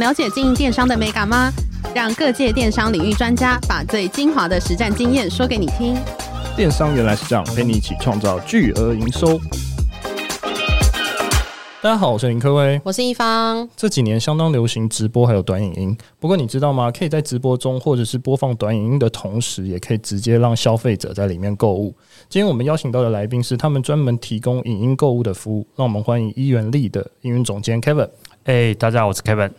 [0.00, 1.52] 了解经营电商的美感吗？
[1.94, 5.94] 让各界电商领域专家把最精华的实战经验说给你听。
[6.56, 9.38] 电商原来是这样，陪你一起创造巨额营收。
[11.82, 13.68] 大家好，我是林科威，我是一方。
[13.76, 15.94] 这几年相当流行直播，还有短影音。
[16.18, 16.90] 不过你知道吗？
[16.90, 21.94] 可以在直播中，或者是播放短影音的同时，也可以直接让消费者在里面购物。
[22.30, 25.66] 今天我们邀请到的来宾是他们专门提供影音购物的服务。
[25.76, 28.08] 让我们欢迎一元利的营运总监 Kevin。
[28.44, 29.50] 哎、欸，大家好，我是 Kevin。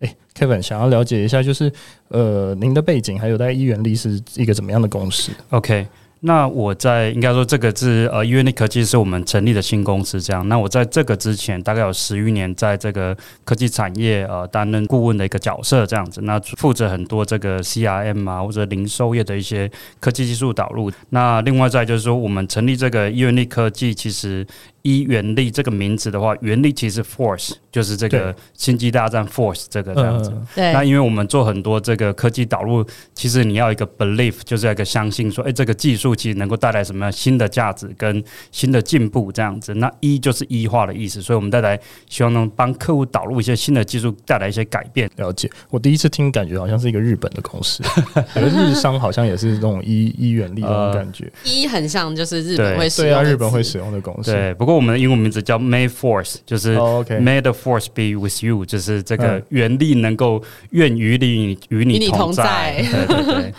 [0.00, 1.72] 哎、，Kevin，想要了解一下，就是
[2.08, 5.86] 呃，您的背景，还有在伊原力是一个怎么样的公司？OK。
[6.20, 10.48] 那我在应该说这个是呃，伊原力科技是我们成立的新公司，这样。
[10.48, 16.22] 那我在这个之前大概有十余年在这个科技产业呃担任顾问的一个角色，这样子。
[16.22, 20.90] 那负责很多这个 CRM 啊或者零售业的一些科技技术导入。
[21.10, 24.44] 那另外再就是说，我们成立这个伊原力科技，其实。
[24.86, 30.32] 伊原力这个名字的话，原力其实 force 就是这个星际大战 force 这个这样子。
[30.54, 30.72] 对。
[30.72, 39.74] 那因为我们做很多这个科技导入，其实你要一个 belief，就是要一个相信说，哎，这个技术其实能够带来什么样新的价值跟新的进步这样子。
[39.74, 41.76] 那一就是一化的意思，所以我们带来
[42.08, 45.10] 希望能帮客户导入一些新的技术，带来一些改变。
[45.16, 45.50] 了解。
[45.68, 47.82] 我第一次听，感觉好像是一个日本的公司，
[48.32, 51.28] 觉得日商好像也是这种一一原力的感觉。
[51.42, 54.30] 一很像就是日本会使用对，对啊，日本会使用的公司。
[54.30, 54.75] 对，不过。
[54.76, 62.84] 我们的英文名字叫 May Force，就是 May the Force be with you，就是这个原力能够愿与你与你同在。
[62.90, 63.54] 对对对。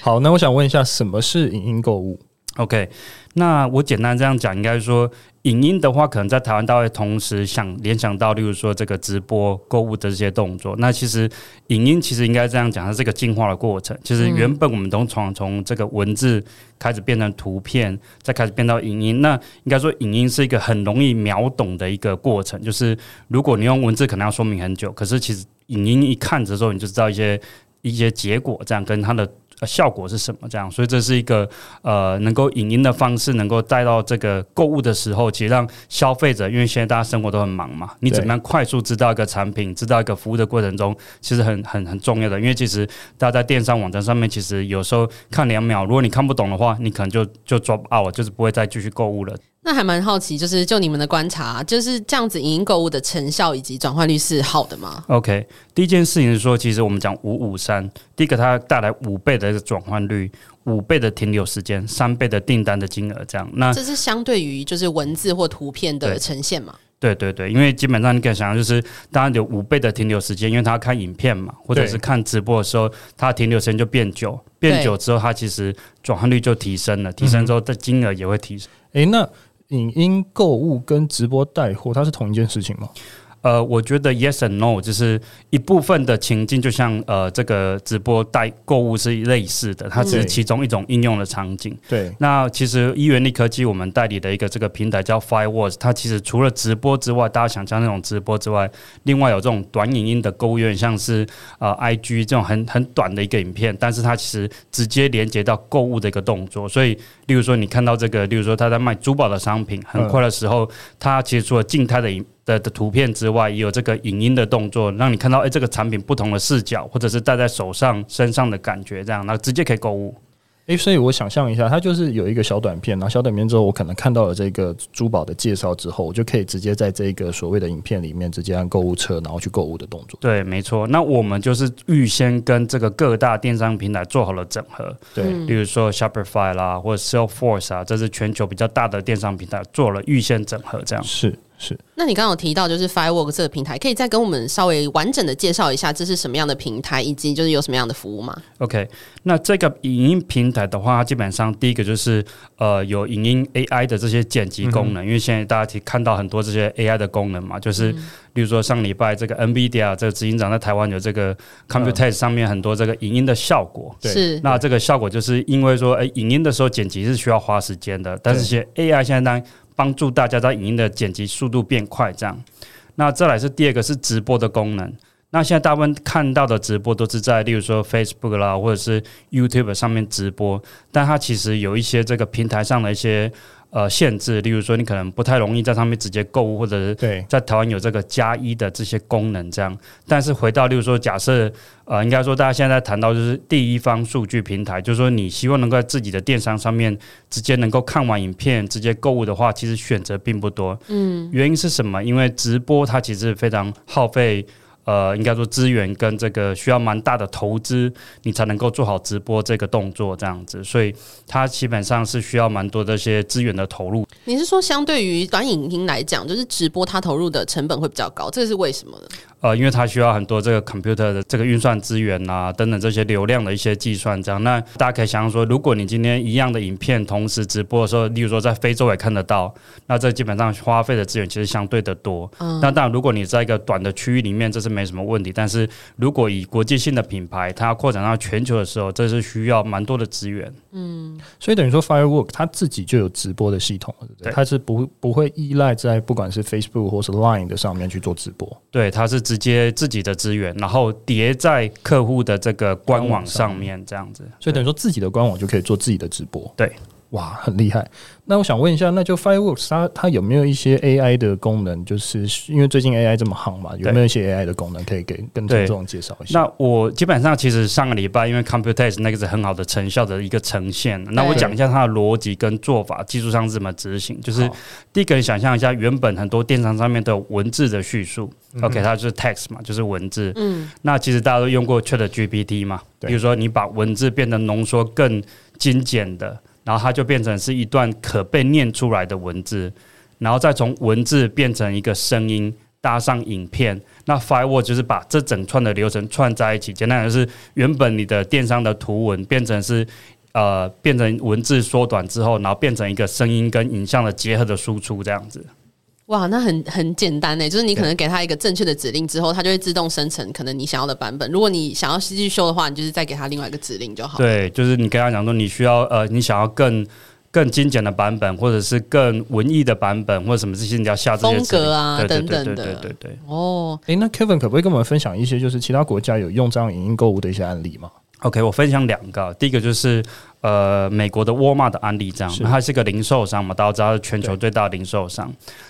[0.00, 2.18] 好，那我想问一下，什么是影音购物
[2.56, 2.88] ？OK，
[3.34, 5.10] 那我简单这样讲，应该说。
[5.42, 10.74] 影音的话，可能在台湾大会同时想联想到，例如说这个直播购物的这些动作。
[10.78, 11.30] 那其实
[11.68, 13.96] 影音其实应该这样讲，它是这个进化的过程。
[14.02, 16.44] 其实原本我们都从从这个文字
[16.80, 19.20] 开始变成图片，再开始变到影音。
[19.20, 22.60] 那应该说影音是一个很容易秒懂的一个过程。
[22.60, 27.40] 就是如果你用文字，可能要说明很久，可是其实影音一看的时候，你就知道一些
[27.82, 29.30] 一些结果，这样跟它的。
[29.64, 30.48] 效果是什么？
[30.48, 31.48] 这样，所以这是一个
[31.82, 42.38] 呃，能够影音的方式，能够带到这个购物的时候，其实让消费者，因为现在大家生活都很忙嘛，你怎么样快速知道一个产品，知道一个服务的过程中，其实很很很重要的。
[42.38, 42.86] 因为其实
[43.16, 49.34] 大家在电商网站上面，其实有时候看两秒，如果你看不懂的话，你可能就就 drop out，就是不会再继续购物了。
[49.66, 55.44] 那还蛮好奇，就是就你们的观察，就是这样子影音购物的成效以及转换率是好的吗？OK，
[55.74, 60.30] 第一件事情是说，其实我们讲五五三，第一个它带来五倍的一个转换率，
[60.66, 63.50] 五倍的停留时间，三倍的订单的金额，这样。
[63.54, 66.72] 那这是相对于就是文字或图片的呈现嘛？
[67.00, 75.74] 对对对，因为基本上你可以想象，就是当然有五倍的停留时间，因为他看影片嘛，或者是看直播的时候，他停留时间就变久，变久之后，他其实
[76.04, 78.68] 转换率就提升了，提升之后的金额也会提升。
[78.92, 79.28] 哎、嗯，那。
[79.68, 82.88] 影音购物跟直播带货，它是同一件事情吗？
[83.46, 85.20] 呃，我觉得 yes and no，就是
[85.50, 91.78] 一部分的情境，就像呃，这个直播带购物是类似的，它只是其中一种应用的场景。
[91.88, 98.68] 对，那其实一元力科技我们代理的一个这个平台叫 Fireworks，它其实除了直播之外，大家想象那种直播之外，
[99.04, 101.24] 另外有这种短影音的购物，有点像是
[101.60, 106.68] 呃 IG 这种很很短的一个影片，但是它其实直接连接到购物的一个动作。
[106.68, 110.68] 所以，例如说你看到这个，例如说他在卖珠宝的商品，很快的时候，
[110.98, 120.14] 它其实除了静态的影的的图片之外，也有这个影音的动作，让你看到哎，这个产品不同的视角，或者是戴在手上、身上的感觉，这样，那直接可以购物。
[120.66, 130.18] 诶，所以我想象一下，它就是有一个小短片，然后小短片之后，我可能看到了这个珠宝的介绍之后，我就可以直接在这个所谓的影片里面直接按购物车，然后去购物的动作。
[130.20, 130.84] 对，没错。
[130.88, 141.32] 那我们就是预先跟这个各大电商平台做好了整合，对，例如说 Shopify 啦，或者 Salesforce 啊，这是全球比较大的电商平台，做了预先整合，这样是。
[141.58, 148.88] 是，那你刚刚有提到就是 Fireworks 这个平台，可以再跟我们稍微完整的介绍一下这是什么样的平台，以及就是有什么样的服务吗？OK，
[149.22, 152.24] 那这个影音平台的话，基本上第一个就是
[152.58, 157.90] 呃有影音 AI 的这些剪辑功能，嗯、因为现在大家可以看到很多这些 AI 的功能嘛，就是
[158.34, 161.34] 例如说上礼拜这个 NVIDIA 这个执行长在台湾有这个
[161.68, 164.40] Computex 上面很多这个影音的效果，对，是。
[164.40, 169.42] 那这个效果就是因为说，哎，影音的时候剪辑是需要花时间的，但是些 AI 现在当
[169.76, 172.36] 帮助大家在影音的剪辑速度变快，这样。
[172.96, 174.92] 那再来是第二个是直播的功能。
[175.30, 183.30] 那现在大部分看到的直播都是在，例如说 Facebook 啦，或者是 YouTube 上面直播，但它其实有一些这个平台上的一些。
[183.70, 186.94] 呃，限制，例如说，你可能不太容易在上面直接购物，或者是
[187.28, 189.76] 在台湾有这个加一的这些功能，这样。
[190.06, 191.52] 但是回到，例如说，假设
[191.84, 196.96] 呃，应该说，大家现在谈到就是第一方数据平台，就是说，你希望能够在自己的电商上面
[197.28, 200.78] 直接能够看完影片，直接购物的话，其实选择并不多。
[200.88, 202.02] 嗯，原因是什么？
[202.02, 204.46] 因为直播它其实非常耗费。
[204.86, 207.92] 呃，应该说资源跟这个需要蛮大的投资，
[208.22, 210.94] 你才能够做好直播这个动作这样子，所以
[211.26, 214.06] 它基本上是需要蛮多这些资源的投入。
[214.24, 219.08] 你是说，相对于短影音来讲，就是直播它投入的成本会比较高，这是为什么呢？
[219.46, 224.42] 呃，因为它需要很多这个 computer 的这个运算资源啊，等等这些流量的一些计算，这样。
[224.42, 229.54] 那大家可以想象说，如果你今天一样的影片同时直播的时候，例如说在非洲也看得到，
[229.86, 232.28] 那这基本上花费的资源其实相对的多。
[232.38, 232.58] 嗯。
[232.60, 235.32] 那当然，如果你在一个短的区域里面，这是没什么问题。
[235.32, 240.52] 但是如果以国际性的品牌，它要扩展到全球的时候，这是需要蛮多的资源。
[240.72, 241.16] 嗯。
[241.38, 244.32] 所以等于说，Firework 它自己就有直播的系统，对不对？
[244.32, 248.60] 它是不不会依赖在不管是 Facebook 或是 Line 的上面去做直播。
[248.70, 254.24] 对，它是直接自己的资源，然后叠在客户的这个官网上面，这样子。
[254.40, 256.52] 所以等于说，自己的官网就可以做自己的直播。
[256.56, 256.70] 对。
[257.16, 257.88] 哇，很厉害！
[258.26, 261.82] 那我想问一下，那就 Fireworks 它它有没有一些 AI 的功能？
[261.84, 266.40] 就是因为最近 AI 这么夯嘛，有没有一些 AI 的功能可以给跟听众介绍一下？
[266.40, 271.02] 那我基本上其实上个礼拜因为 Computex 那个是很好的成效的一个呈现。
[271.14, 274.20] 那我讲一下它的逻辑跟做法，技术上是怎么执行。
[274.20, 274.50] 就是
[274.92, 278.30] 第一个，你想象一下，原本很多电商上面的文字的叙述
[278.60, 280.32] ，OK，它就是 text 嘛，就是文字。
[280.36, 280.70] 嗯。
[280.82, 285.22] 那其实大家都用过 ChatGPT 嘛，比如说你把文字变得浓缩更
[285.56, 286.38] 精简的。
[286.66, 289.72] 然后它就变成是一段可被念出来的文字，
[290.18, 293.80] 然后再从文字变成一个声音，搭上影片。
[294.04, 296.72] 那 Firework 就是把这整串的流程串在一起。
[296.72, 299.86] 简单来说，是原本你的电商的图文变成是
[300.32, 305.46] 呃变成文字缩短之后，然后变成一个声音跟影像的结合的输出这样子。
[306.06, 311.28] 哇，那很很简单呢，就是你可能给他一个正确的指令之后，它就会自动生成可能你想要的版本。
[311.32, 314.16] 如果你想要继续修的话，你就是再给他另外一个指令就好。
[314.16, 316.86] 对，就是你跟他讲说你需要呃，你想要更
[317.32, 322.74] 更精简的版本，或者是更文艺的版本，或者什么这些你要下这些风格啊对对对对对等等的。
[322.76, 323.18] 对对对。
[323.26, 330.04] 哦，诶，那 Kevin 可不可以跟我们分享一些就是其他国家有用这样影音购物的一些案例吗？OK，我分享两个，第一个就是。
[330.46, 335.28] 呃，美国的沃尔玛的案例这样，它是一个零售商嘛，大家知道是全球最大的零售商。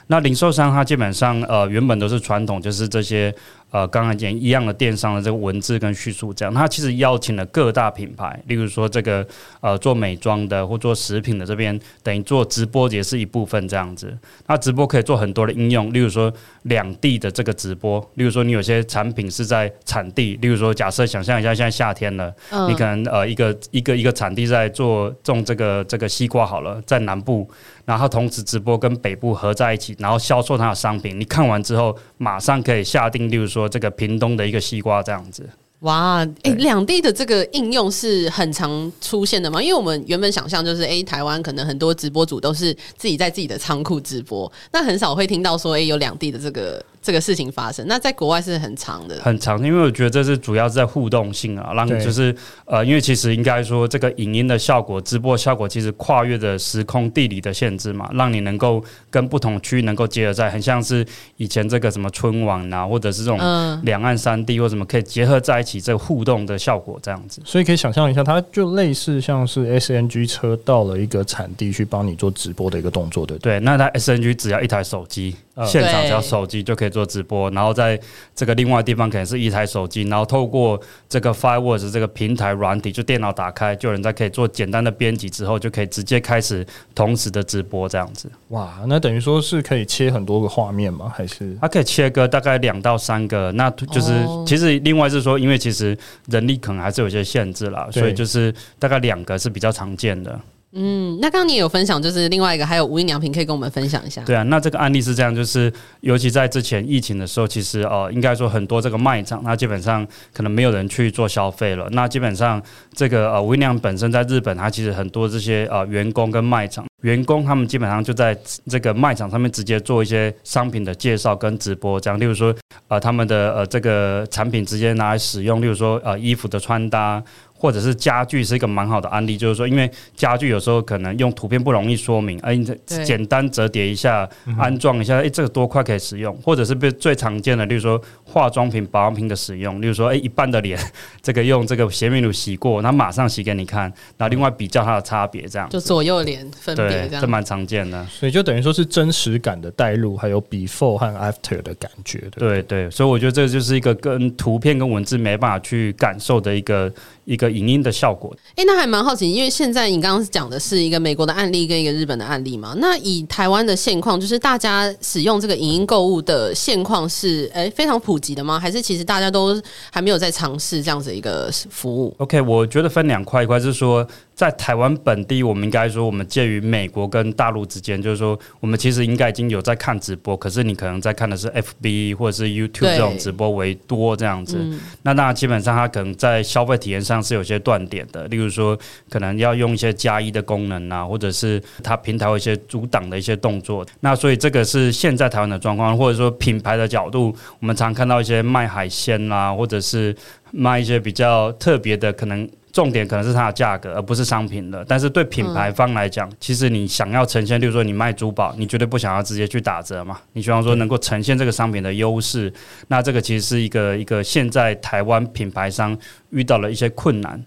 [0.09, 3.35] 那零售商它基本上呃原本都是传统，就是这些
[3.71, 6.53] 呃刚才讲一样的电商的这个文字跟叙述这样。
[6.53, 9.27] 它其实邀请了各大品牌，例如说这个
[9.63, 14.15] 呃做美妆的或做食品的这边，等于做直播也是一部分这样子。
[14.47, 16.31] 那直播可以做很多的应用，例如说
[16.67, 22.33] 两地的这个直播，例如说你有些产品是在产地，例如说假设想象一下现在夏天了，
[22.69, 24.71] 你可能呃一个一个一个产地在。
[24.77, 27.49] 做种这个这个西瓜好了，在南部，
[27.87, 31.19] 然后同时直播跟北部合在一起，然后销售它的商品。
[31.19, 35.49] 你看完之后，马上可以下定，例如说这个屏东的一个西瓜这样子。
[35.81, 39.63] 哇，诶、欸，两地的这个应用是很常出现的吗？
[39.63, 46.85] 因为我们原本想象就是，诶、欸，台湾可能很多直播主都是自己在自己的仓库直播，那很少会听到说，诶、欸，有两地的这个。
[47.07, 61.07] 这个事情发生，那在国外是很长的，很长，因为我觉得这是主要是在互动性啊，让就是呃，因为其实应该说这个影音的效果、直播效果，其实跨越的时空、地理的限制嘛，让你能够跟不同区域能够结合在，很像是
[61.37, 63.39] 以前这个什么春晚啊，或者是这种
[63.85, 67.41] 两岸三地或什么可以结合在一起，这个互动的效果这样子。
[67.45, 73.59] 所以可以想象一下，它就类似像是 SNG 车到了一个产地去帮你做直播的一个动作，对对？
[73.59, 75.37] 对，那它 SNG 只要一台手机。
[75.65, 77.99] 现场只要手机就可以做直播，然后在
[78.35, 88.31] 这个另外地方可能是一台手机，然后透过这个 Fireworks 这个平台软体，就电脑打开，就有人在可以做简单的编辑之后，就可以直接开始同时的直播这样子。
[88.49, 91.11] 哇，那等于说是可以切很多个画面吗？
[91.15, 93.51] 还是它可以切割大概两到三个？
[93.53, 94.13] 那就是
[94.47, 95.97] 其实另外是说，因为其实
[96.27, 100.39] 人力可能还是有些限制啦，所以就是大概两个是比较常见的。
[100.73, 104.23] 嗯，那刚刚你也有分享，就是另外一个还有无印良品，可以跟我们分享一下。
[104.25, 111.89] 对啊，那这个案例是这样，就是尤其在之前疫情的时候，其实呃，应该说很多这个卖场，那基本上可能没有人去做消费了。
[111.93, 112.61] 那基本上
[112.93, 118.37] 这个呃无印良品本身在日本，它其实很多这些呃员工跟卖场员工，他们基本上就在
[118.69, 122.55] 这个卖场上面直接做一些商品的介绍跟直播，这样，例如说
[122.89, 127.23] 呃他们的呃这个产品直接拿来使用，例如说呃衣服的穿搭。
[127.59, 132.65] 或者是家具是一个蛮好的案例，就是说，因为家具有时候可能用图片不容易说明，哎，你
[133.05, 140.79] 简单折叠一下，安装一下，哎，这个多快可以使用，或者是被最常见的，例如说化妆品、保养品的使用，例如说，哎，一半的脸，
[141.23, 143.83] 这个用这个洁面乳洗过，那马上洗给你看，
[144.19, 152.49] 然后另外比较它的差别，这样就左右脸分别这样，这蛮常见的，所以就等于说是真实感的带入，还有 before 和 after 的感觉，对？
[152.49, 156.93] 对对，所以我觉得这就是一个跟图片跟文字没办法去感受的一个
[157.25, 157.46] 一个。
[157.47, 158.35] 个影音的效果。
[158.51, 162.75] 哎、欸，那还蛮好奇，因为现在你刚刚讲的是一个美国的案例跟一个日本的案例嘛？
[162.79, 168.59] 那以台湾的现况，就是大家使用这个影音购物的现况是哎、欸、非常普及的吗？
[168.59, 169.61] 还是其实大家都
[169.91, 174.07] 还没有在尝试这样子一个服务？OK，我觉得分两块，一块是说。
[174.37, 184.59] 在台湾本地，我们应该说，我们介于美国跟大陆之间，就是说，我们其实应该已经有在看直播，可是你可能在看的是 FB 或者是 YouTube 这种直播为多这样子。
[185.01, 188.79] 那、那基本上它可能在消费体验上是有些断点的，例如说，
[189.09, 193.87] 可能要用一些加一的功能啊，或者是它平台有一些阻挡的一些动作。
[194.01, 200.15] 那所以这个是现在台湾的状况，或者说品牌的角度，我们常看到一些卖海鲜啊，或者是
[200.51, 202.47] 卖一些比较特别的可能。
[202.77, 204.85] 重点可能是它的价格，而不是商品的。
[204.87, 210.19] 但是对品牌方来讲，其实你想要呈现，例如说你卖珠宝，你绝对不想要直接去打折嘛。
[210.35, 212.53] 你希望说能够呈现这个商品的优势。
[212.89, 215.97] 那这个其实是一个一个现在台湾品牌商
[216.29, 217.43] 遇到了一些困难。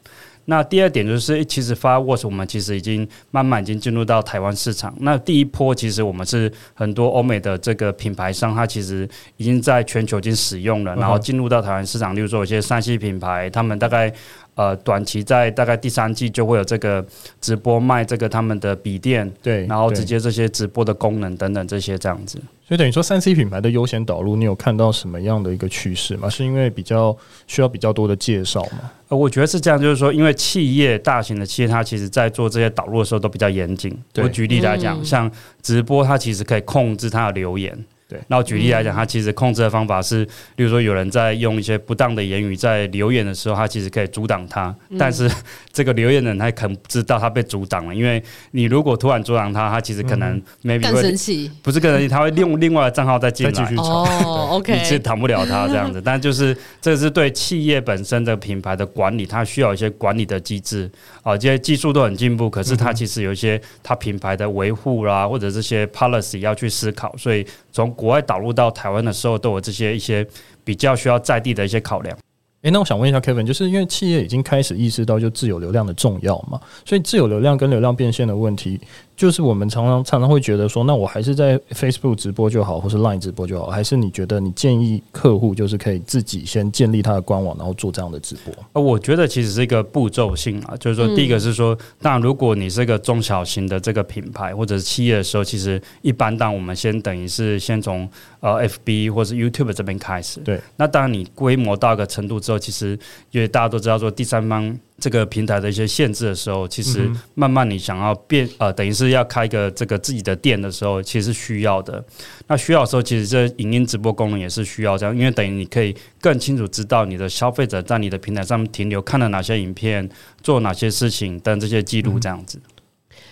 [0.45, 4.91] 那第二点就是，其实 Fireworks 我们其实已经慢慢已经进入到台湾市场。
[5.01, 9.07] 那第一波其实我们是很多欧美的这个品牌商，它其实
[9.37, 12.15] 已经在全球已经使用了，然后进入到台湾市场。
[12.15, 14.11] 例如说有些山西品牌，他们大概。
[14.59, 17.05] 呃，短期在大概第三季就会有这个
[17.39, 22.37] 直播卖这个他们的笔电，对，然后直接这些直播的功能等等这些这样子。
[22.67, 26.29] 所以等于说三 C 品牌的优先导入，你有看到什么样的一个趋势吗？
[26.29, 27.15] 是因为比较
[27.47, 28.91] 需要比较多的介绍吗？
[29.07, 33.97] 呃，我觉得是这样，就是说，因为企业大型的企业，它其实在做这些导入的时候都比较严谨。
[34.17, 37.73] 我举例来讲，嗯、像直播，它其实可以控制它的留言。
[38.09, 45.29] 对，那我举例来讲，他其实控制的方法是，比如说有人在用一些不当的言语在留言的时候，他其实可以阻挡他，但是
[45.71, 60.89] 这个留言的人他可能不知道他被阻挡了，因为你如果突然阻挡他，他其实可能 maybe 会更生气，不是更生气，他会用另外的账号再进来 哦，OK，你是挡不了他这样子，但就是这是对企业本身的品牌的管理，它需要一些管理的机制。
[61.21, 70.25] 啊，这些技术都很进步，可是它其实有一些它品牌的维护啦，或者这些 policy 要去思考，所以从国外导入到台湾的时候，都有这些一些
[70.63, 72.17] 比较需要在地的一些考量。
[72.61, 78.79] 诶，那我想问一下 Kevin，就是因为企业已经开始意识到就自有流量的重要嘛，所以自有流量跟流量变现的问题。
[79.19, 88.53] 就是我们常常常常会觉得说，那我还是在 Facebook 直播就好，或是 Line 直播就好，还是你觉得你建议客户就是可以自己先建立他的官网，然后做这样的直播？
[88.71, 98.09] 呃，我觉得其实是一个步骤性啊，就是说，第一个是说，当然如果你是一个中小型的这个品牌或者是企业的时候，其实一般当我们先等于是先从
[98.39, 100.39] 呃 FB 或是 YouTube 这边开始。
[100.39, 102.97] 对，那当然你规模到一个程度之后，其实
[103.31, 104.79] 因为大家都知道说第三方。
[104.99, 112.03] 这个平台的一些限制的时候，其实慢慢你想要变呃，等于是要开一个这个自己的店的时候，其实是需要的。
[112.47, 120.09] 那需要的时候，其实这影音直播功能也是需要这样，因为等于你可以更清楚知道你的消费者在你的平台上面停留，看了哪些影片，
[120.41, 122.59] 做哪些事情等这些记录这样子。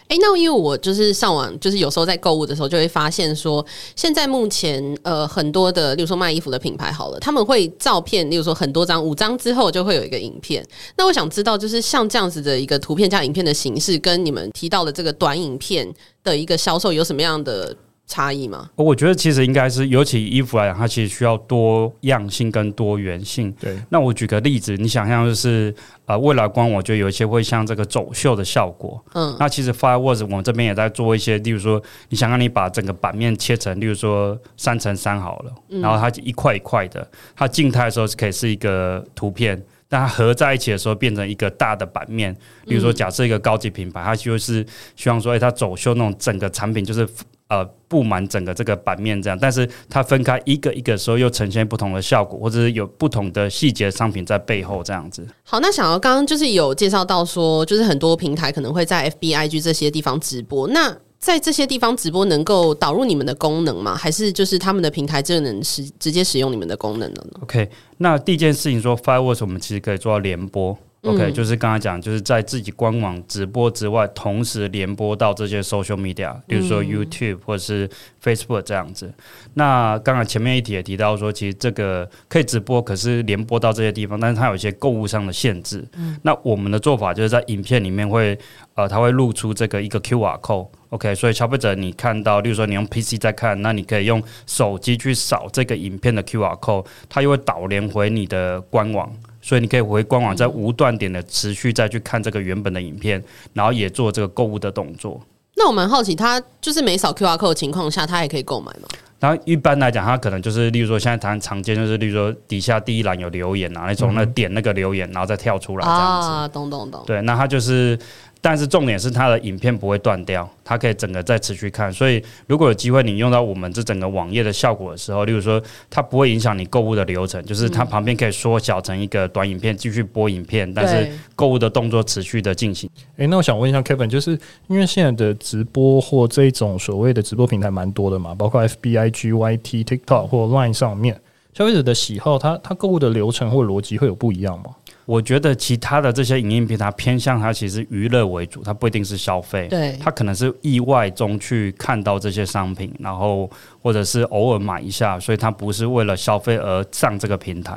[0.07, 3.65] 哎，那因为我就是上网，就是有时候在购物的时候，就会发现说，
[3.95, 10.65] 现在目前呃很多的，例如说卖衣服的品牌好了，他们会照片，例如说很多张，五张之后就会有一个影片。
[10.97, 15.87] 那我想知道，就是像这样子的一个图片加影片的形式，跟你们提到的这个短影片
[16.23, 17.75] 的一个销售有什么样的
[18.07, 18.69] 差异吗？
[18.75, 23.51] 我觉得其实应该是，尤其衣服来讲，它其实需要多样性跟多元性。
[23.59, 29.03] 对，那我举个例子，你想象就是，呃，未来光我觉得有一些会像这个走秀的效果。
[29.13, 42.33] 嗯，那其实 Fireworks 我们这边也在做一些，例如说，你想让你把整个版面切成，例如说三乘三好了，然后它一块一块的，它静态的时候是可以是一个图片，但它合在一起的时候变成一个大的版面。
[42.65, 47.05] 比如说，假设一个高级品牌，它就是希望说，哎，它走秀那种整个产品就是。
[47.49, 55.25] 呃，布满整个这个版面这样，但是它分开一个一个的时候，又呈现不同的效果，或者是有不同的细节商品在背后这样子。
[55.43, 60.67] 好，那想要刚刚就是有介绍到说，就是很多平台可能会在 FB、IG 这些地方直播。
[60.67, 63.95] 那在这些地方直播能够导入你们的功能吗？
[63.95, 70.77] 还是就是他们的平台就能使直接使用你们的功能呢？OK，那第一件事情说，Fireworks 我们其实可以做到联播。
[71.07, 77.89] OK，就是刚才讲，就是在自己官网直播之外，同时联播到这些 social media，比如说 YouTube 或者是
[78.23, 79.13] Facebook 这样子。
[79.53, 85.83] 那刚刚前面一题也提到说，其实这个可以直播，可是联播到这些地方，但是它有一些购物上的限制。
[86.21, 88.37] 那我们的做法就是在影片里面会，
[88.75, 90.67] 呃，它会露出这个一个 QR code。
[90.89, 99.13] OK，所以消费者你看到，例如说你用 PC 在看，那你可以用手机去扫这个影片的 QR code，它又会导连回你的官网。
[99.47, 103.23] 所以你可以回官网，在无断点的持续再去看这个原本的影片，
[103.53, 105.21] 然后也做这个购物的动作。
[105.55, 108.89] 那我蛮好奇，他就是没扫 QR code 的情况下，他也可以购买吗？
[109.19, 116.27] 然后，一般来讲，它可能就是，例如说，现在常常见就是，例如说，底下第一栏有留言啊，你从那点那个留言，然后再跳出来这样子。
[116.27, 117.01] 啊，懂懂懂。
[117.07, 117.97] 对，那它就是。
[118.41, 121.91] 但是重点是它的影片不会断掉，它可以整个再持续看。
[121.91, 132.89] 所以如果有机会你用到我们这整个网页的效果的时候，例如说它不会影响你购物的流程，就是它旁边可以缩小成一个短影片继续播影片，但是购物的动作持续的进行。
[133.17, 141.19] 诶，那我想问一下 Kevin，就是因为现在的直播或这种所谓的直播平台蛮多的嘛，包括 FB、IG、YT、TikTok 或 Line 上面，
[141.57, 144.65] 消费者的喜好，他他购物的流程或逻辑会有不一样吗？
[145.05, 153.49] 我觉得其他的这些影音平台偏向它其实娱乐为主，它不一定是消费，对，它可能是意外中去看到这些商品，然后
[153.81, 157.75] 或者是偶尔买一下，所以它不是为了消费而上这个平台。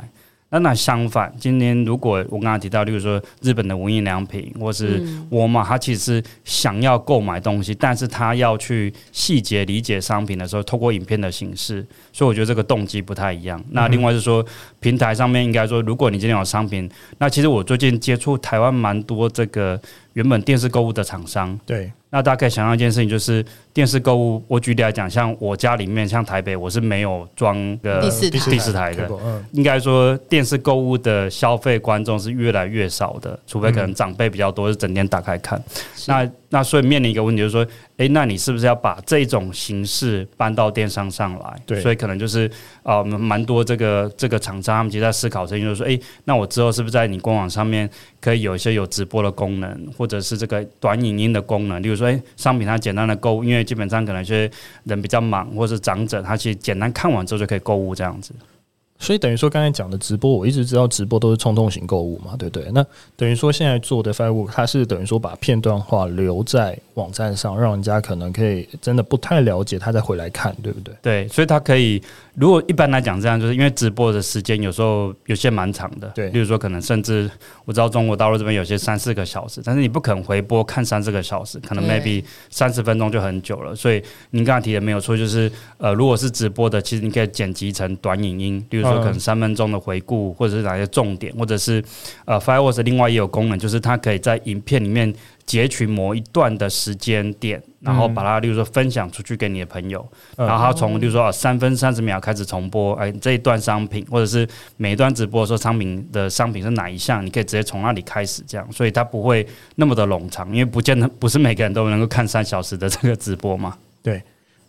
[0.50, 13.62] 那那相反，今天如果我刚才提到，例如说日本的无印良品，或是沃尔玛，他其实是想要购买东西，但是他要去细节理解商品的时候，透过影片的形式，所以我觉得这个动机不太一样。
[13.70, 14.44] 那另外是说，
[14.80, 19.78] 平台上面应该说，如果你今天有商品，那其实我最近接触台湾蛮多这个
[20.14, 21.92] 原本电视购物的厂商，对。
[22.12, 24.42] 那大家可以想象一件事情，就是电视购物。
[24.48, 29.08] 我举例来讲，像我家里面，像台北，我是没有装个第四台，第四台的。
[29.52, 35.62] 应该说，电视购物的消费观众是越来越少的，除非可能长辈比较多，是整天打开看。
[36.08, 37.66] 那那所以面临一个问题，就是说，
[37.98, 41.56] 诶，那你是不是要把这种形式搬到电商上来？
[41.64, 42.50] 对，所以可能就是
[42.82, 47.88] 啊，蛮多这个这个厂商他们其实在思考就是说，诶，那我之后是不是在你官网上面
[48.20, 51.80] 可以有一些有直播的功能，或者是这个短影音的功能？
[51.80, 54.50] 例如说，诶，商品它简单的购物，因为基本上可能就是
[54.84, 58.34] 人比较忙，或者是长者，他其实简单看完之后就可以购物这样子。
[59.00, 62.70] 所以等于说，刚才讲的直播，我一直知道直播都是冲动型购物嘛，对不对？
[62.72, 62.84] 那
[63.16, 70.94] 等于说，现在做的 Firework，它是等于说把片段化留在网站上，让人家可能可以真的不太了解，他再回来看，对不对？
[71.00, 72.00] 对，所以他可以。
[72.36, 77.28] 如果一般来讲，这样就是因为直播的时间有时候有些蛮长的，对，例如说可能甚至
[77.64, 83.74] 我知道中国大陆这边有些三四个小时，但是你不可能回播看三四个小时，可能 maybe 三十分钟就很久了。
[83.74, 91.82] 所以您刚才提的没有错，就是呃，如果是直播的，其实你可以剪辑成短影音，例如说可能三分钟的回顾，或者是哪些重点，或者是
[92.24, 95.14] 呃，Fireworks 另外也有功能，就是它可以在影片里面。
[95.46, 113.76] 截取某一段的时间点，然后把它，例如说分享出去给你的朋友，嗯、然后他从，例如说三分三十秒开始重播，哎，这一段商品，或者是每一段直播的时候，商品的商品是哪一项，你可以直接从那里开始，这样，所以它不会那么的冗长，因为不见得不是每个人都能够看三小时的这个直播嘛。
[114.04, 114.22] 对，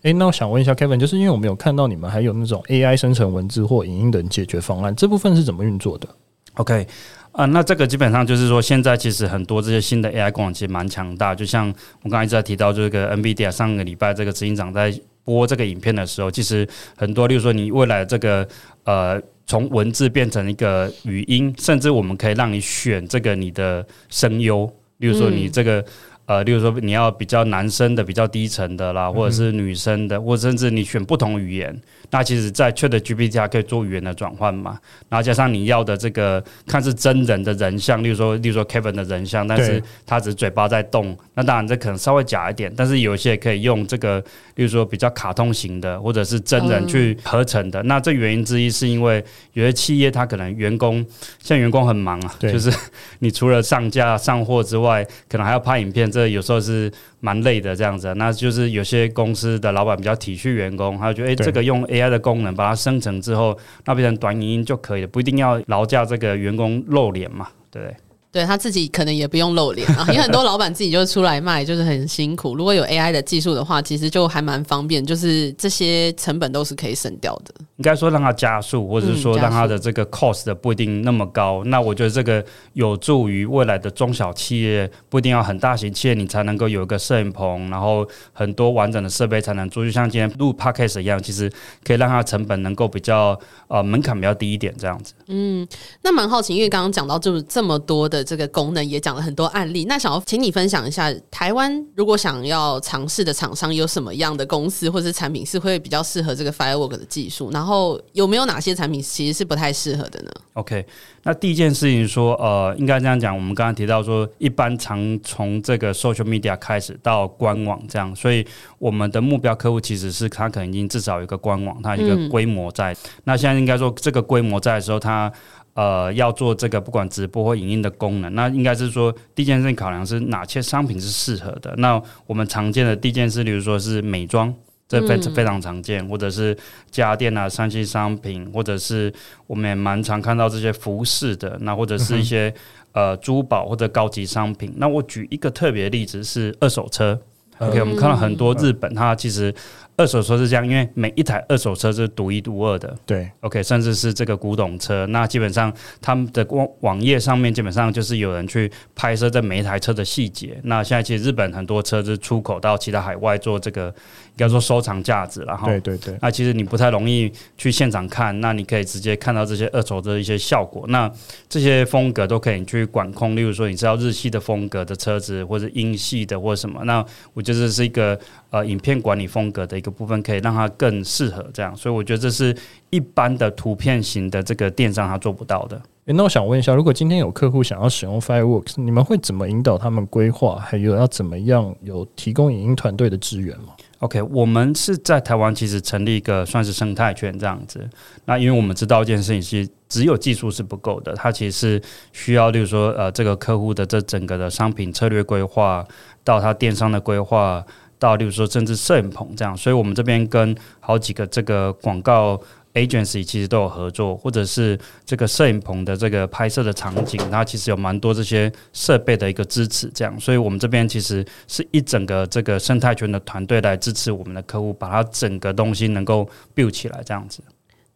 [0.03, 6.07] 诶，那我想问一下 Kevin，就是因为我们有看到你们还有那种 AI 生成文字或影音的解决方案，这部分是怎么运作的
[6.55, 6.87] ？OK。
[7.33, 11.33] 啊，那这个基本上就是说，现在其实很多这些新的 AI 功能其实蛮强大。
[11.33, 18.45] 就像我刚才一直在提到，这个 NVIDIA 上个礼拜这个执行长在播这个影片的时候，其实很多，例如说你未来这个
[18.83, 24.65] 呃，从文字变成一个语音，甚至我们可以让你选这个你的声优，
[24.97, 25.85] 例如说你这个。
[26.31, 31.77] 呃，例如说你要比较男生的、比较低层的啦，或者是女生的，或者甚至你选不同语言，
[32.09, 34.79] 那其实，在 ChatGPT 它可以做语言的转换嘛。
[35.09, 42.71] 然后加上你要的这个看是真人的人像，例如说，例如说 Kevin 的人像，但是他只是嘴巴在动，那当然这可能稍微假一点。
[42.77, 44.23] 但是有一些可以用这个，
[44.55, 47.83] 例如说比较卡通型的，或者是真人去合成的。
[47.83, 51.05] 那这原因之一是因为有些企业它可能员工
[51.43, 52.71] 像员工很忙啊，就是
[53.19, 56.09] 你除了上架上货之外，可能还要拍影片。
[56.11, 67.95] 这有时候是蛮累的，这样子，那就是有些公司的老板比较体恤员工，他就觉得，诶，这个用 AI 的功能把它生成之后，那变成短语音就可以了，不一定要劳驾这个员工露脸嘛，对不对？
[68.31, 72.55] 对，他自己可能也不用露脸啊，因为很多老板自己就出来卖，就是很辛苦。
[72.55, 77.53] 如果有 AI 的技术的话，其实就还蛮方便，就是这些成本都是可以省掉的。
[77.75, 81.61] 应该说让它加速，或者是说让它的这个 cost 不一定那么高。
[81.65, 82.41] 嗯，那我觉得这个
[82.71, 89.83] 有助于未来的中小企业，不一定要很大型企业，你才能够有一个摄影棚，然后很多完整的设备才能做。
[89.83, 91.51] 就像今天录 podcast 一样，其实
[91.83, 95.13] 可以让它成本能够比较呃门槛比较低一点，这样子。
[95.27, 95.67] 嗯，
[96.03, 98.20] 那蛮好奇，因为刚刚讲到这这么多的。
[98.23, 107.49] 这个功能也讲了很多案例，那想要请你分享一下，台湾如果想要尝试的厂商有什么样的公司或者是产品是会比较适合这个 Firework 的技术？
[107.51, 110.85] 然后有没有哪些产品其实是不太适合的呢？OK，
[111.23, 118.45] 那第一件事情说，呃，应该这样讲，我们刚刚提到说，一般常从这个 Social Media 开始到官网这样，所以
[118.79, 122.93] 我们的目标客户其实是他可能已经至少有一个官网，它一个规模在。
[122.93, 125.31] 嗯、那现在应该说这个规模在的时候，它
[125.73, 131.73] 呃，要做这个不管直播或影音的功能，那应该是说第一件事情考量是哪些商品是适合的。
[131.77, 134.53] 那我们常见的第一件事，例如说是美妆，
[134.87, 136.57] 这非非常常见，或者是
[136.89, 139.13] 家电啊、三 C 商品，或者是
[139.47, 142.53] 我们也蛮常看到这些服饰的，那或者是一些、
[142.91, 144.73] 嗯、呃珠宝或者高级商品。
[144.75, 147.17] 那我举一个特别例子是二手车。
[147.61, 149.53] OK，我们看到很多日本，它其实。
[149.97, 152.95] 二手车是这样，因为每一台二手车是独一无二的。
[153.05, 155.71] 对，OK，甚至是这个古董车，那基本上
[156.01, 160.59] 他们的网网页上面基本上就是有人去拍摄这每一台车的细节。
[160.63, 163.93] 那现在其实日本很多车是出口到其他海外做这个，
[164.31, 166.17] 应该说收藏价值，然后对对对。
[166.21, 170.85] 那其实你不太容易去现场看，那你可以直接看到这些二手的一些效果。
[170.87, 171.11] 那
[171.49, 176.81] 这些风格都可以去管控，例如说你知道日系的风格的车子，或者英系的，或者什么。
[176.85, 178.17] 那我觉得这是一个
[178.49, 182.55] 呃影片管理风格的一个部分可以让它更适合这样，所以我觉得这是
[182.89, 185.79] 一般的图片型的这个电商它做不到的。
[186.05, 190.55] 诶，那我想问一下，如果今天有客户想要使用 Fireworks，你们会怎么引导他们规划？
[190.55, 197.89] 还有要怎么样有提供影音团队的资源吗？OK，我们是在台湾其实成立一个算是生态圈这样子。
[198.25, 205.83] 那因为我们知道一件事情是只有技术是不够的，它其实是需要，例如说呃这个客户的这整个的商品策略规划
[206.23, 207.65] 到他电商的规划。
[208.01, 212.41] 到，例如说，甚至摄影棚这样，所以我们这边跟好几个这个广告
[212.73, 227.41] agency 其实都有合作，或者是这个摄影棚的这个拍摄的场景，它其实有蛮多这些设备的一个支持，这样，所以我们这边其实是一整个这个生态圈的团队来支持我们的客户，把它整个东西能够 build 起来这样子。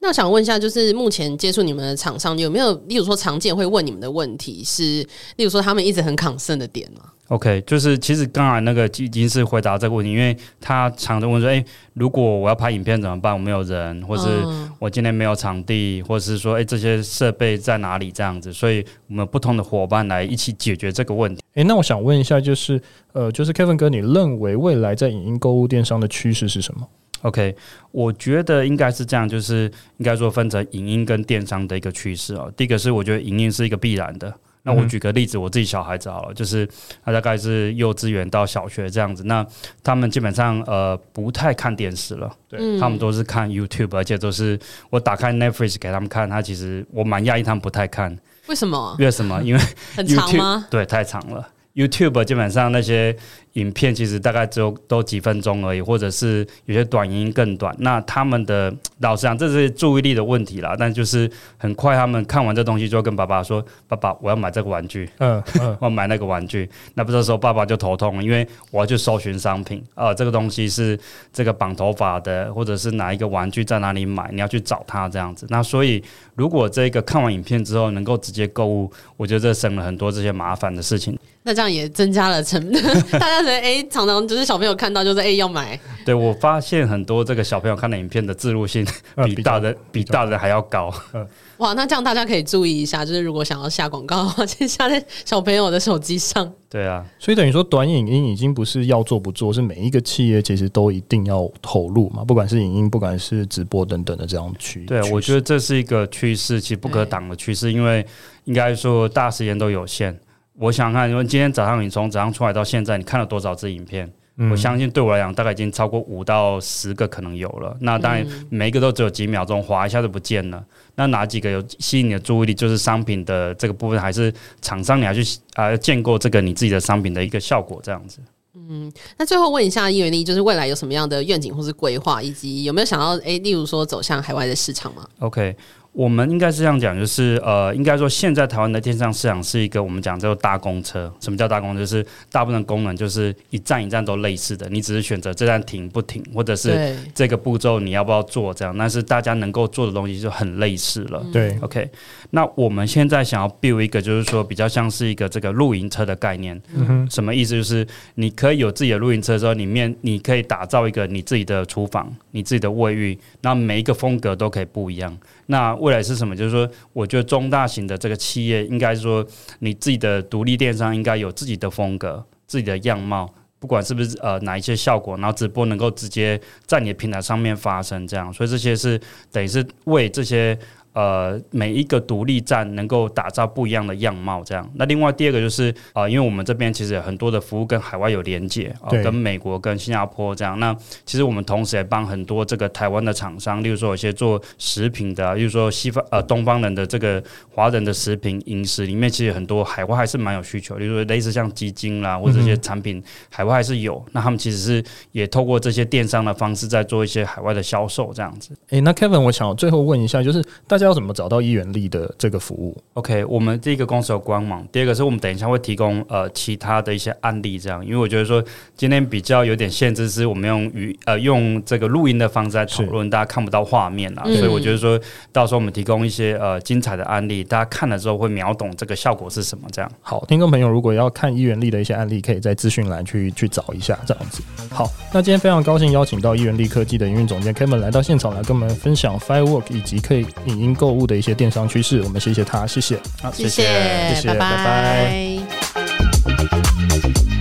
[0.05, 5.03] 那我想问一下，就是目前接触你们的厂商有没有，例如说常见会问你们的问题是，
[5.37, 11.65] 例如说他们一直很 concern 的点吗？OK，就是其实刚才那个已经是回答这个问题，因为他常常问说：“诶、欸，
[11.95, 13.33] 如果我要拍影片怎么办？
[13.33, 14.27] 我没有人，或是
[14.77, 18.11] 我今天没有场地，或者是说，诶、欸，这些设备在哪里？
[18.11, 22.79] 这样子，所以我们不同的伙伴来一起解决这个问题。”诶，那我想问一下，就是
[23.13, 26.87] 呃，就是 Kevin 哥，你认为未来在影音购物电商的趋势是什么
[27.25, 27.55] ？OK，
[27.91, 32.51] 我觉得应该是这样，就是应该说分成影音跟电商的一个趋势哦。
[32.55, 34.33] 第一个是我觉得影音是一个必然的。
[34.67, 36.67] 那我举个例子，我自己小孩子好了，就是
[37.03, 39.45] 他大概是幼稚园到小学这样子，那
[39.83, 44.59] 他们基本上呃不太看电视了，对，他们都是看 YouTube，而且都是
[44.89, 48.95] 我打开 Netflix 给他们看，他其实我蛮讶异他们不太看，为什么？
[48.97, 49.39] 为什么？
[49.43, 50.67] 因为 YouTube, 很长吗？
[50.71, 51.47] 对，太长了。
[51.75, 53.15] YouTube 基本上那些
[53.55, 57.75] 影片其实大概只有都几分钟而已，或者是有些短音更短。
[57.79, 60.75] 那他们的老实讲，这是注意力的问题啦。
[60.77, 66.69] 但就是很快，他们看完这东西，就跟爸爸说：“爸爸，我要买这个玩具。”嗯嗯，我要买那个玩具。
[66.93, 70.99] 那不这时候爸爸就头痛了，因为我要去搜寻商品啊，这个东西是
[71.31, 75.45] 这个绑头发的，或者是哪一个玩具在哪里买，你要去找他这样子。
[75.49, 76.03] 那所以，
[76.35, 81.17] 如果这个看完影片之后能够直接购物，我觉得这省了很多这些麻烦的事情。
[81.47, 85.79] 那这样也增加了成本，大 家哎，常常就是小朋友看到就是哎要买。
[86.05, 88.85] 对，我发现很多这个小朋友看的影片的自入性
[89.25, 90.93] 比大人比大人还要高。
[91.57, 96.51] 哇，那这样大家可以注意一下，就是如果想要下广告的话， 先下在小朋友的手机上。
[96.69, 104.85] 对啊，所以等于说短影音已经不是要做不做，是每一个企业其实都一定要投入嘛，不管是影音，不管是直播等等的这样趋势。
[104.87, 108.05] 对，我觉得这是一个趋势，其实不可挡的趋势，因为
[108.43, 110.19] 应该说大时间都有限。
[110.57, 114.11] 我想看，因为今天早上你从早上出来到现在，你看了多少支影片？
[114.37, 117.73] 嗯、我相信对我来讲，大概已经超过五到十个可能有了。
[117.79, 120.61] 那当然，每一个都只有几秒钟，划一下就不见了。
[120.95, 122.53] 那哪几个有吸引你的注意力？
[122.53, 128.19] 就是商品的这个部分，还是厂商你还去啊见过这个你自己的商品的一个效果这样子？
[128.55, 135.55] 嗯，那最后问一下叶元丽，就是未来有什么样的愿景或是规划，以及有没有想要诶、欸，例如说走向海外的市场吗？OK。
[135.95, 141.11] 我们应该是这样讲，就是呃，应该说现在台湾的电商市场是一个我们讲叫做大公车。
[141.21, 141.79] 什么叫大公车？
[141.79, 148.77] 就是大部分功能就是一站一站都类似的，你只是选择这站停不停，或者是这个步骤你要不要做这样。
[148.77, 151.25] 但是大家能够做的东西就很类似了。
[151.31, 151.89] 对，OK。
[152.31, 156.59] 那我们现在想要 build 一个，就是说比较像是一个这个露营车的概念。
[157.09, 157.55] 什么意思？
[157.55, 157.85] 就是
[158.15, 165.17] 你可以有自己的露营车之后，里面你可以打造一个你自己的厨房、你自己的卫浴，那每一个风格都可以不一样。
[165.47, 166.35] 那未来是什么？
[166.35, 169.25] 就是说，我觉得中大型的这个企业，应该说
[169.59, 178.99] 你自己的独立电商应该有自己的风格、自己的样貌，不管是不是呃哪一些效果，然后直播能够直接在你的平台上面发生，这样，所以这些是
[179.31, 180.57] 等于是为这些
[180.95, 184.43] 呃每一个独立站能够打造不一样的样貌。
[184.43, 190.59] 这样，那另外第二个就是啊、呃，因为我们这边其实有很多的服务跟海外有连接啊，跟美国跟新加坡这样。
[190.59, 204.03] 那其实我们同时也帮很多这个台湾的厂商，例如说有些做食品的、啊，例如说西方呃东方人的这个华人的食品饮食里面，其实很多海外还是蛮有需求，例如说类似像鸡精啦或者这些产品，海外还是有。
[204.11, 208.53] 那他们其实是也透过这些电商的方式在做一些海外的销售，这样子。
[208.69, 218.43] 诶、欸，那 Kevin，我想最后问一下，就是大家要怎么找到一元力的这个服务？OK，我们第一个公司有官网，第二个是我们等一下会提供呃其他的一些案例，这样，因为我觉得说
[218.75, 224.99] 今天比较有点限制，是我们用语呃用这个录音的方式来讨论，大家看不到画面啊，所以我觉得说
[225.31, 229.91] 到时候我们提供一些呃精彩的案例，大家看了之后会秒懂这个效果是什么，这样。
[230.01, 234.43] 好，听众朋友如果要看一元力的一些案例，可以在资讯栏去去找一下，这样子。
[234.69, 243.63] 好，那今天非常高兴邀请到一元力科技的营运总监 Kevin 来到现场来跟我们分享 Firework 以及可以影音购物的一些电商趋势，我们谢谢他，谢谢，好，谢谢，
[244.13, 244.49] 谢谢，拜拜。
[244.57, 244.63] 拜
[247.29, 247.34] 拜。